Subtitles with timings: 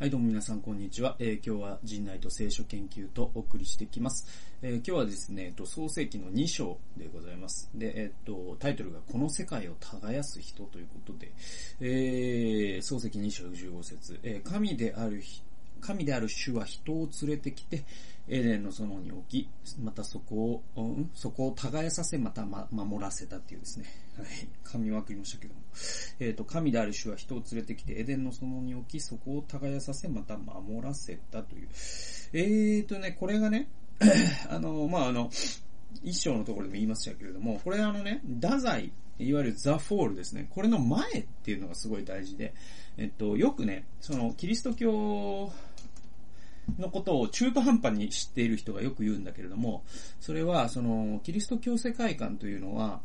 [0.00, 1.14] はい、どうも皆さん、こんにちは。
[1.18, 4.26] えー今日は人内と聖書研究とお送りしてきます。
[4.62, 7.68] えー今日はですね、えっと創世記の2章でございます。
[7.74, 11.30] で、えっと、タイトルが、この世界を耕す人ということで、
[11.82, 15.22] えー創世記2章15節、え神である
[15.82, 17.84] 神である主は人を連れてきて、
[18.28, 19.48] エデンの園に置き、
[19.80, 21.10] またそこを、うん？
[21.14, 23.86] そこを耕させ、また、ま、守らせたっていうですね。
[24.16, 24.26] はい。
[24.62, 25.60] 神は送りましたけども。
[26.20, 31.68] えっ、と、神である主は人を連れてきて、エデンの園に置き、そこを耕させ、また守らせたという。
[32.32, 33.68] えーとね、これがね、
[34.48, 35.30] あの、まあ、あの、
[36.02, 40.46] 一章のところでも言いましたけれども、これあのね、太宰、いわゆるザ・フォールですね。
[40.50, 42.54] これの前っていうのがすごい大事で、
[42.96, 45.52] えっと、よくね、その、キリスト教
[46.78, 49.84] のことを中途半端に知っている人がよく言うんだけれども、
[50.20, 53.00] それは、その、キリスト教世界観というのは、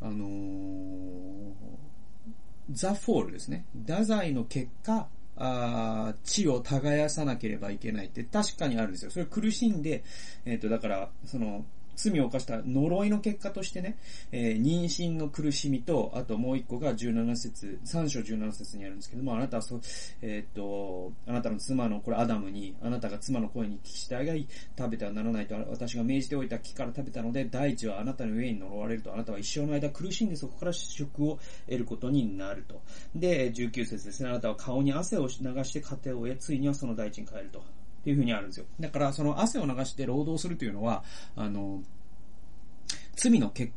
[0.00, 1.52] あのー
[2.70, 3.66] ザ・フォールですね。
[3.86, 9.10] 太宰の結果、あ地を耕さなければいけないって確かにあるんですよ。
[9.10, 10.04] それ苦しんで、
[10.44, 11.64] えっ、と、だから、その、
[11.96, 13.96] 罪を犯した呪いの結果としてね、
[14.32, 19.80] えー妊娠の苦しみと、あともう一個が17節、3章17節にあるんですけども、あなたはそ、
[20.22, 32.80] えーっと、あなたの妻の、これアダムに、あなたが妻の声に聞き従い、食べてはならないと私が命じておいた木から食べたので、大地はあなたの上に呪われると、あなたは一生の間苦しんでそこから食を得ることになると。
[33.14, 37.83] で、19節ですね、あなたは顔に汗を流して家庭を得、ついにはその大地に帰ると。
[38.04, 38.66] っていうふうにあるんですよ。
[38.78, 41.02] だから、その汗を流して労働するというのは、
[41.36, 41.82] あの、
[43.16, 43.72] 罪の結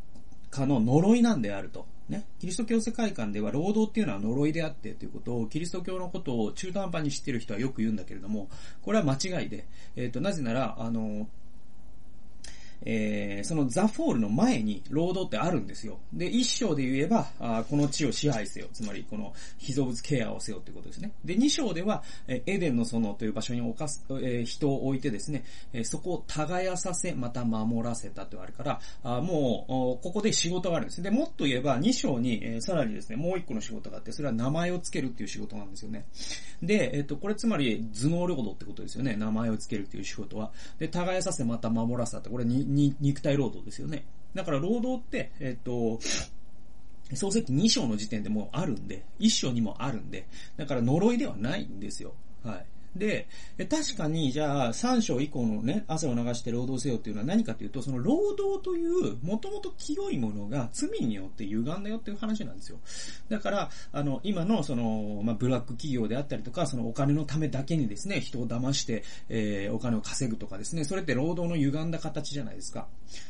[0.49, 1.85] 果の呪いなんであると。
[2.09, 2.25] ね。
[2.39, 8.49] キリスト教世界観では労働っていうのは呪いであってということを、キリスト教のことを中途半端に知ってる人はよく言うんだけれども、
[8.81, 11.29] これは間違いで、えっ、と、なぜなら、あの、
[12.85, 15.99] えーそのザ・フォールの前に労働ってあるんですよ。
[16.13, 18.67] で、一章で言えば、あこの地を支配せよ。
[18.73, 21.11] つまり、この被造物ケアをせよってことですね。
[21.23, 31.01] で、二章では、えエデンの園という場所に置かす、えー人を置いてですね、えそこを耕させ、また守らせたとあるから、あもう、ここで仕事があるんです。
[31.01, 36.05] で、もっと言えば、二章に、えーさらにですね、もう一個の仕事があって、それは名前をつけるっていう仕事なんですよね。
[36.61, 39.15] で、えっ、と、これつまり頭脳領土ってことですよね。
[39.15, 40.51] 名前をつけるっていう仕事は。
[40.79, 44.05] で、耕させまた守らせたって、これに、に、肉体労働ですよね。
[44.33, 45.99] だから労働って、えっ、と、
[47.15, 52.13] 創世記2章の時点でもうあるんで、1章にもあるんで、だから呪いではないんですよ。
[52.43, 52.65] はい。
[52.95, 53.27] で、
[53.69, 62.79] 確かに、じゃあ、3章以降のね、汗を流して労働せよっていうのは何かというと、その労働という、もともと清いものが罪によって歪んだよっていう話なんですよ。
[63.29, 72.87] だから、あの、今の、その、まあ、ブラック企業であったりとか、そのお金のためだけにですね、人を騙して、えー、お金を稼ぐとかですね、それって労働の歪んだ形じゃないですか。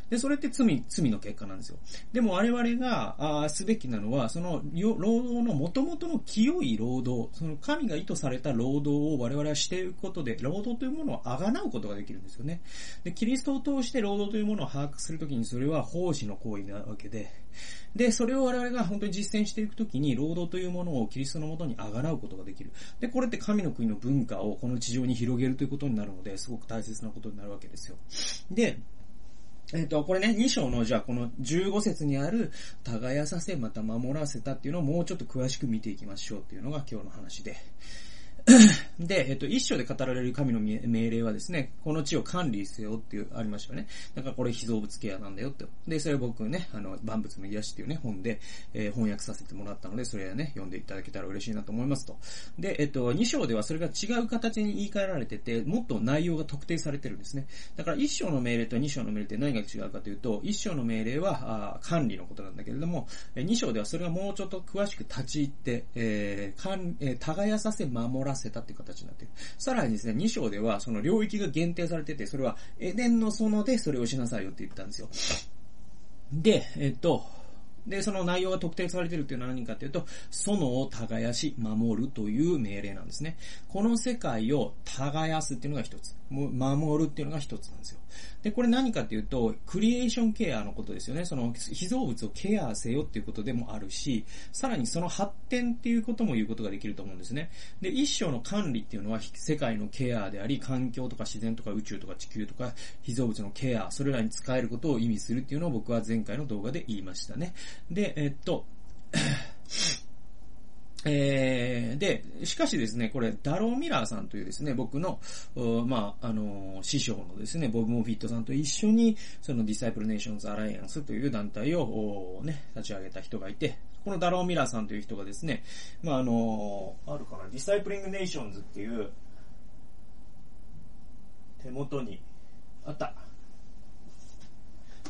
[0.09, 1.77] で、それって罪、罪の結果なんですよ。
[2.13, 12.61] でも我々が、あすべきなのは、その、労働の元々の清い労働、その神が意図された労働を我々はしていくことで、労働というものをあがなうことができるんですよね。
[13.03, 17.31] で、キリストを通して労働というものを把握するときに、それは奉仕の行為なわけで、
[17.95, 22.71] で、それを我々が本当に実践していくときに、労働というものをキリストのもとにあがなうことができる。
[22.99, 27.97] で、これって神の国の文化をこの地上に広げるということになるので、すごく大切なことになるわけですよ。
[28.51, 28.79] で、
[29.73, 32.51] えっ、と、これね、2章の、じゃあ、この15節にある、
[32.85, 37.57] 耕させ、また守らせたっていうのをもうちょっと詳しく見ていきましょうっていうのが今日の話で。
[38.99, 43.87] で、えっと、一章で語られる神の命令はですね、この地を管理せよっていう、ありましたよね。
[44.15, 45.65] だからこれ被造物ケアなんだよって。
[45.87, 48.39] で、それを僕ね、あの、万物の癒しっていうね、本で、
[48.73, 52.17] えー翻訳させてもらったので、それはね、読んでいただけたら嬉しいなと思いますと。
[52.57, 57.45] で、えっと、2章ではそれが違う形に言い換えられてて、もっと内容が特定されてるんですね。
[57.75, 69.33] だから1章の命令と2章の命令って何が違うかというと、1章の命令は、あ管理のことなんだけれども、え2章ではそれがもうちょっと詳しく立ち入って、えー、かんえー耕させ、守らせせたっていう形になっている。
[69.57, 75.09] さらにですね、2章ではその領域が限定されてて、それはエデンの園でそれをしなさいよって言ったんですよ。
[76.31, 77.25] で、えっと、
[77.87, 83.37] で、その内容が特定されているというのは何かというと、園を耕し、守るという命令なんですね。
[83.69, 86.15] この世界を耕すっていうのが一つ。
[86.29, 87.99] 守るっていうのが一つなんですよ。
[88.43, 91.25] で、これ何かっていうと、クリエーションケアのことですよね。
[91.25, 97.49] その、被造物をケアせよっていうことでもあるし、さらにその発展っていうことも言うことができると思うんですね。
[97.81, 107.53] で、一章の管理っていうのは、世界のケアであり、環境とか自然とか宇宙とか地球とか、被造物のケア、それらに仕えることを意味するっていうのを僕は前回の動画で言いましたね。
[107.91, 108.65] で、えっと、
[111.05, 115.19] えー、で、しかしですね、これ、ダロー・ミラーさんというですね、僕の、
[115.85, 125.63] まあ、あの、師匠のですね、ボブ・モフィットさんと一緒に、その Disciple Nations Alliance という団体を、ね、立ち上げた人がいて、このダロー・ミラーさんという人がですね、
[126.01, 129.09] まあ、あの、あるかな、 Discipling Nations っていう、
[131.63, 132.21] 手元に、
[132.85, 133.13] あった。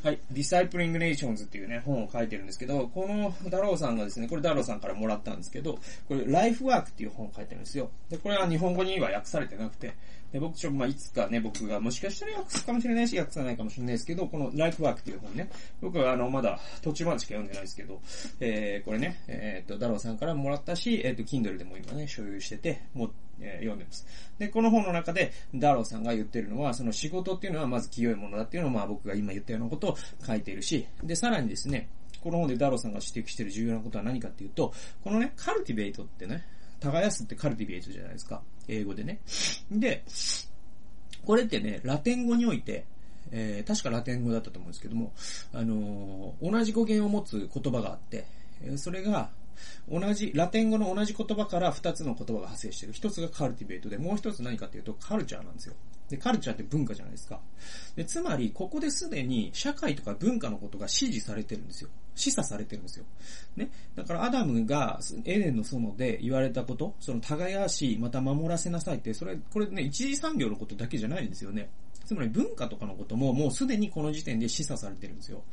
[0.03, 0.19] はい。
[0.31, 7.89] Discipling Nations っていうね、本を書いてるんですけど、このダローさんがですね、これダローさんからもらったんですけど、これライフワークっていう本を書いてるんですよ。
[8.09, 9.93] で、これは日本語には訳されてなくて、
[10.31, 15.49] で、僕ちょ、まあ、いつかね、僕がもしかしたら訳すかもしれないし、訳さないかもしれないですけど、この Life Work っていう本ね、
[15.81, 18.01] 僕はあの、まだ途中までしか読んでないですけど、
[18.39, 23.09] えー、これね、えー、っと、ダローさんからもらったし、えー、っと、Kindle でも今ね、所有してて、も、
[23.39, 24.05] え、読んでます。
[24.39, 31.87] で、この本の中で、ダローさんが言ってるのは、その仕事っていうのはまず清いものだっていうのを、まあ僕が今言ったようなことを書いているし、で、さらにですね、
[32.21, 34.73] この本でダローさんが指摘している重要なことは何かっていうと、
[35.03, 36.45] このね、カルティベイトってね、
[36.79, 38.41] 耕すってカルティベイトじゃないですか。
[38.67, 39.19] 英語でね。
[39.71, 40.03] で、
[41.25, 42.85] これってね、ラテン語において、
[43.31, 45.13] えー、確かラテン語だったと思うんですけども、
[45.53, 48.25] あのー、同じ語源を持つ言葉があって、
[48.77, 49.29] それが、
[49.89, 52.93] 同じ、ラテン語の同じ言葉から二つの言葉が派生してる。
[52.93, 55.75] 一つがカルティベートで、もう一つ何かっていうとカルチャーなんですよ。
[56.09, 57.39] で、カルチャーって文化じゃないですか。
[57.95, 61.89] で、つまり、ここですでに社会とか文化のことが指示されてるんですよ。
[62.15, 63.05] 示唆されてるんですよ。
[63.55, 63.69] ね。
[63.95, 71.69] だからアダムがエデンの園で言われたこと、その耕し、また守らせなさいって、それ、これね、一次産業のことだけじゃないんですよね。
[72.07, 75.43] つまり文化とかのことももうすでにこの時点で示唆されてるんですよ。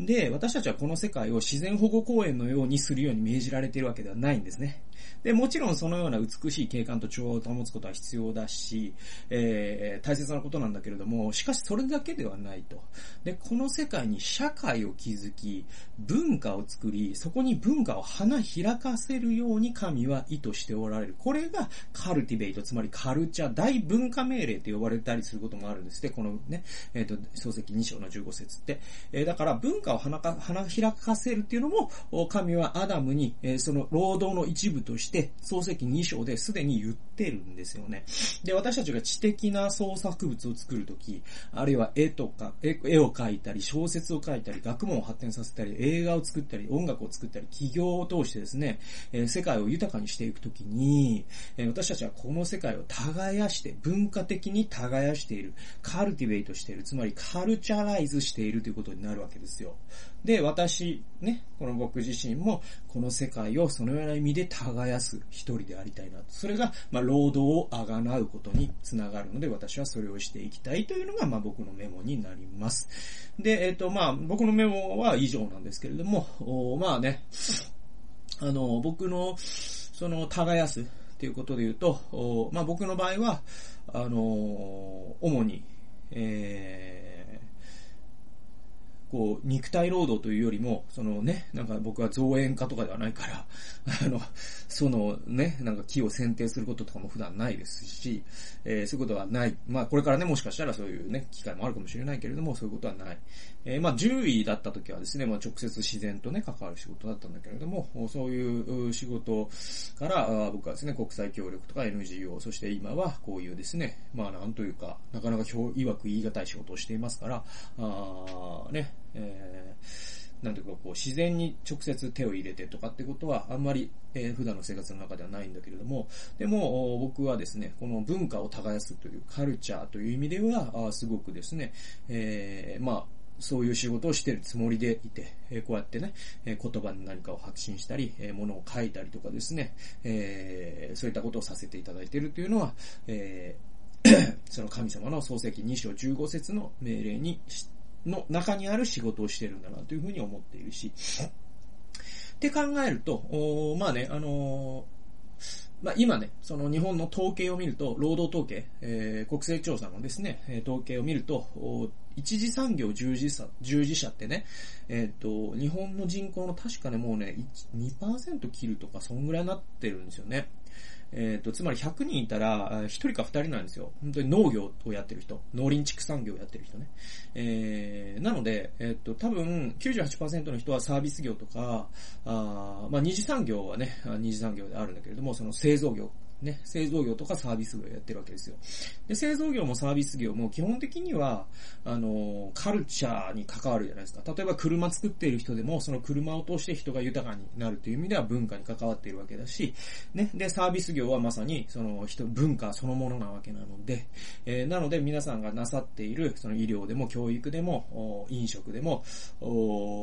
[0.00, 4.82] で、私たちはこの世界を自然保護公園のようにするように命じられてるわけではないんですね。
[5.22, 8.94] で、もちろんそのような美しい景観と調和を保つことは必要だし、
[9.30, 12.82] えー、大切なことなんだけれども、しかしそれだけではないと。
[13.24, 15.64] で、この世界に社会を築き、
[15.98, 21.14] 文化を作り、そこに文化を花開かせるように神は意図しておられる。
[21.18, 26.10] これがカルティベイト、つまりカルチャー、大文化命令と呼ばれたりすることもあるんですね。
[26.10, 26.64] このね、
[26.94, 28.80] えっ、ー、と、漱石2章の15節って。
[29.12, 31.90] えー、だから文化を花か花開かせるっていうのも、
[32.28, 38.04] 神はアダムに、えー、その労働の一部として、して、創世記2章ですでに言ってるんですよね。
[38.44, 41.22] で、私たちが知的な創作物を作るとき、
[41.52, 48.78] あるいは絵とか、絵を描いたり、小説を書いたり、学問を発展させたり、映画を作ったり、音楽を作ったり、企業を通してですね、
[49.12, 51.24] え、世界を豊かにしていくときに、
[51.56, 59.74] え、私たちはこの世界を耕して、文化的に耕している、カルティベイトしている、つまりカルチャライズしているということになるわけですよ。
[60.24, 66.24] で、私、ね、この僕自身も、この世界をそのような意味で耕す一人でありたいなと。
[66.28, 72.88] それが、まあ、労働をあがなうことにつながるので、私はそれをしていきたいというのが、まあ、僕のメモになります。
[73.38, 77.22] で、えっ、ー、と、まあ、僕のメモは以上なんですけれども、まあね、
[78.40, 80.84] あの、僕の、その、耕すっ
[81.18, 83.42] ていうことで言うと、まあ、僕の場合は、
[83.92, 84.18] あの、
[85.20, 85.62] 主に、
[86.10, 86.81] えー
[89.12, 93.46] こう、肉体労働というよりも、そのね、なんか僕は造園家とかではないから、
[94.06, 94.18] あの、
[94.68, 98.22] そのね、なんか木を剪定することとかも普段ないですし、
[98.64, 99.54] えー、そういうことはない。
[99.68, 103.18] まあこれからね、もしかしたらそういうね、機会もあるかもしれないけれども、そういうことはない。
[103.66, 109.50] えー、まあ獣医だった時はですね、まあ直接自然とね、関わる仕事だったんだけれども、そういう仕事
[109.98, 115.44] から僕はですね、国際協力とか NGO、そして今はこういうですね、まあなんというか、なかなか
[115.76, 117.44] いわく言い難い仕事をしていますから、
[117.76, 131.72] あーね、えー、なんていうかこう自然に直接手を入れてとかってことはあんまり、えー、普段の生活の中ではないんだけれども、でも僕はですね、この文化を耕すというカルチャーという意味では、あすごくですね、
[132.08, 133.04] えー、まあ、
[133.38, 135.32] そういう仕事をしているつもりでいて、
[135.66, 136.14] こうやってね、
[136.44, 142.72] 言葉に何かを発信したり、え物を書いたりとかですね、えそういったことをさせていただいているというのは、
[143.08, 143.56] え
[144.48, 147.40] その神様の創世記2章15節の命令に
[148.06, 150.92] の中にある仕事をしてるんだなというふうに思っているし、
[152.34, 155.02] って考えると、おまあね、あのー
[155.82, 161.48] まあ、今ね、その日本の統計を見ると、労働統計、えー、国勢調査のですね、統計を見ると、
[162.14, 164.44] 一次産業従事者従事者ってね、
[164.88, 167.36] えっ、ー、と、日本の人口の確かね、もうね、
[167.76, 170.48] 2%切るとか、そんぐらいになってるんですよね。
[171.14, 173.92] えっ、ー、と、つまり100人いたら、1人か2人なんですよ。
[174.00, 175.42] 本当に農業をやってる人。
[175.54, 176.88] 農林畜産業をやってる人ね。
[177.34, 181.88] えー、なので、えっ、ー、と、多分98%の人はサービス業とか、
[182.24, 186.10] あまあ、二次産業はね、二次産業であるんだけれども、その製造業
[186.42, 188.56] ね、製造業とかサービス業やってるわけですよ。
[189.06, 191.46] で、製造業もサービス業も基本的には、
[191.84, 194.22] あの、カルチャーに関わるじゃないですか。
[194.36, 199.72] 例えば車作っている人でも、その車を通して人が豊かになるという意味では文化に関わっているわけだし、
[200.14, 204.06] ね、で、サービス業はまさに、その人、文化そのものなわけなので、
[204.44, 209.04] えー、なので皆さんがなさっている、その医療でも教育でも、飲食でも、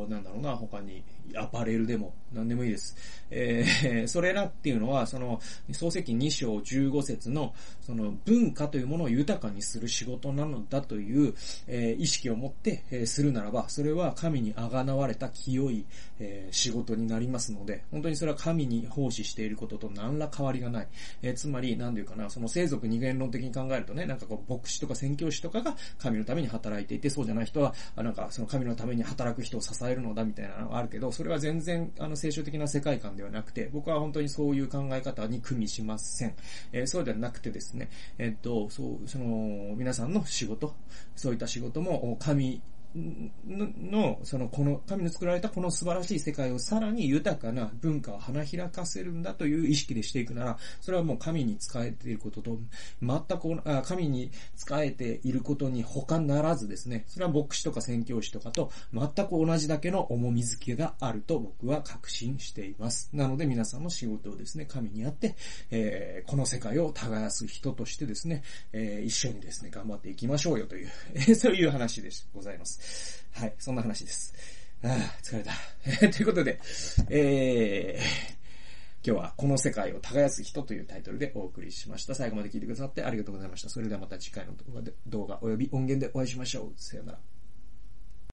[0.09, 1.03] なんだろうな、他に、
[1.35, 2.95] アパレルでも、何でもいいです。
[3.29, 11.33] えー、それらっていうのは、その、漱石2 2章15節の、その文化というものを豊かにする仕事なのだという、
[11.67, 15.85] えー、意識を持って、えー、するならば、それは神にあがなわれた清い、
[16.19, 20.87] えー、仕事になりますので、本当にそれは神に奉仕していることと何ら変わりがない。
[21.23, 36.35] えー、つまり、なんていうかな、その生族二元論的に考えるとね、なんかこう、牧師とか宣教師とかが神のために働いていて、そうじゃない人は、なんかその神のために働く人を支えるのだみたいなのがあるけど、それは全然、あの、聖書的な世界観ではなくて、僕は本当にそういう考え方に組みしますせん。
[36.71, 40.75] えー、そうではなくてですね、えっと、そう、その、皆さんの仕事、
[41.15, 42.61] そういった仕事も紙
[42.95, 52.57] の、その、この、神の作られたこの素晴らしい世界をさらに豊かな文化を花開かせるんだという意識でしていくなら、それはもう神に仕えていることと、
[53.01, 63.09] 全く、神に仕えていることに他ならずですね、それは牧師とか宣教師とかと全く同じだけの重み付けがあると僕は確信しています。
[63.13, 65.35] なので皆さんの仕事をですね、神にあって、
[65.71, 68.43] えー、この世界を耕す人としてですね、
[68.73, 72.78] えー、一緒にですね、頑張っていきましょうよという、そういう話でございます。
[73.31, 74.33] はい、そんな話です。
[74.83, 75.51] ああ、疲れた。
[76.11, 76.59] ということで、
[77.09, 82.15] えー、今日はこの世界を耕す人というタイトルでお送りしました。
[82.15, 83.69] 最後まで聞いてくださってありがとうございました。
[83.69, 86.73] それではまた次回の動画で動画及び音源でお会いしましょう。
[86.75, 87.19] さよなら。